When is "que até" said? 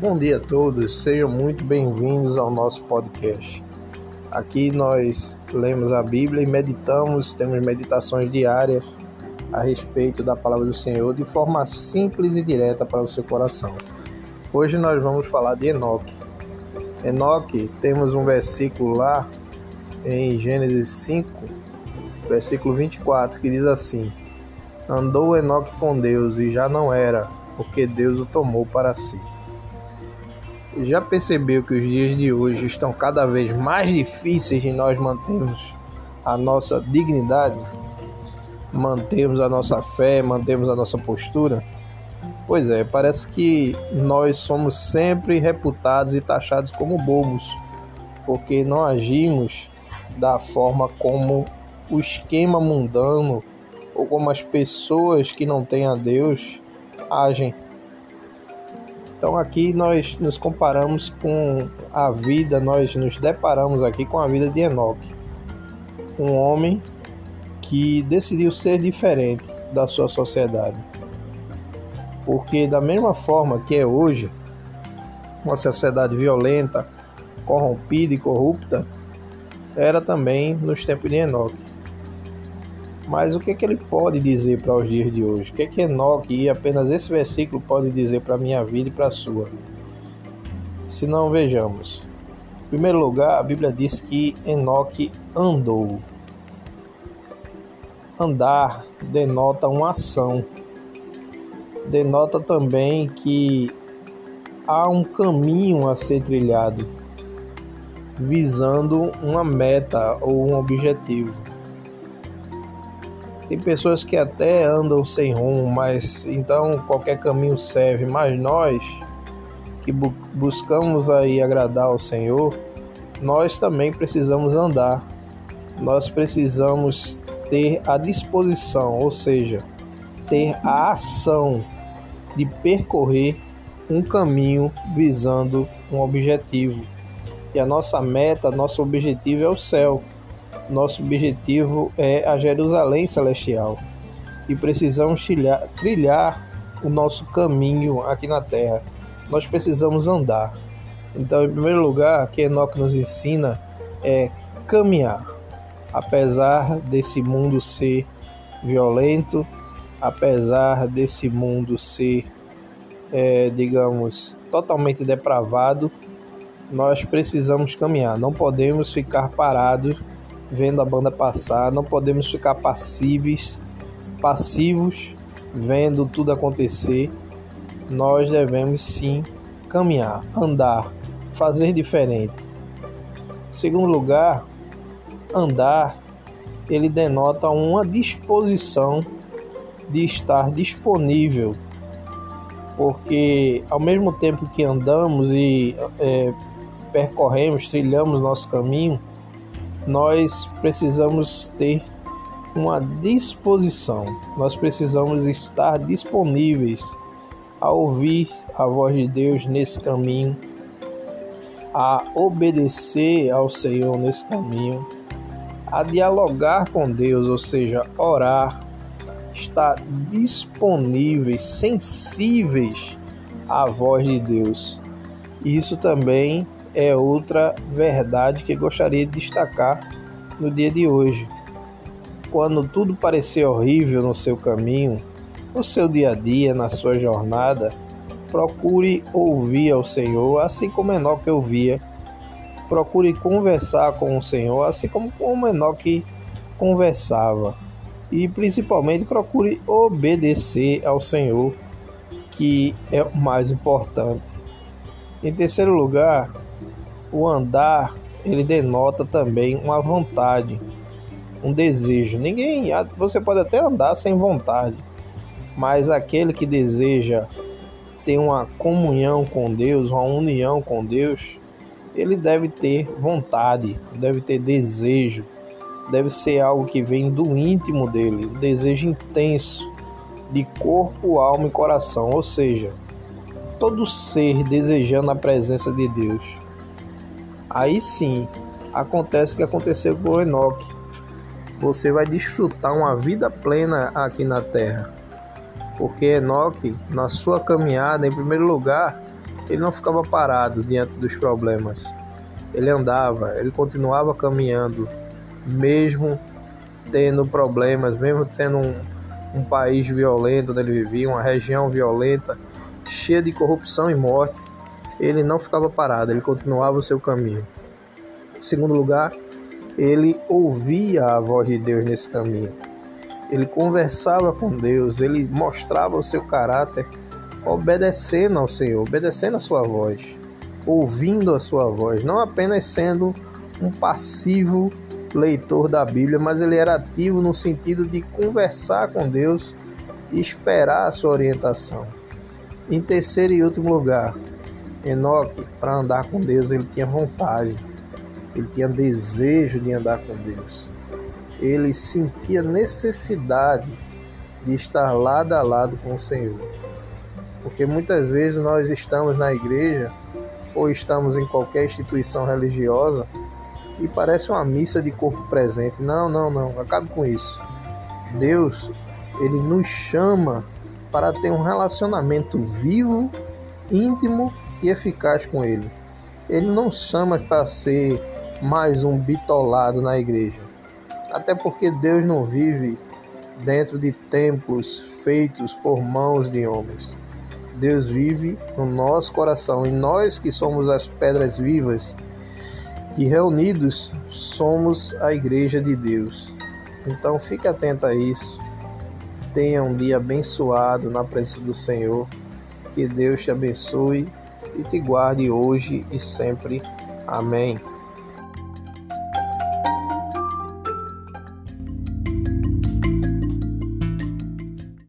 114.04-114.62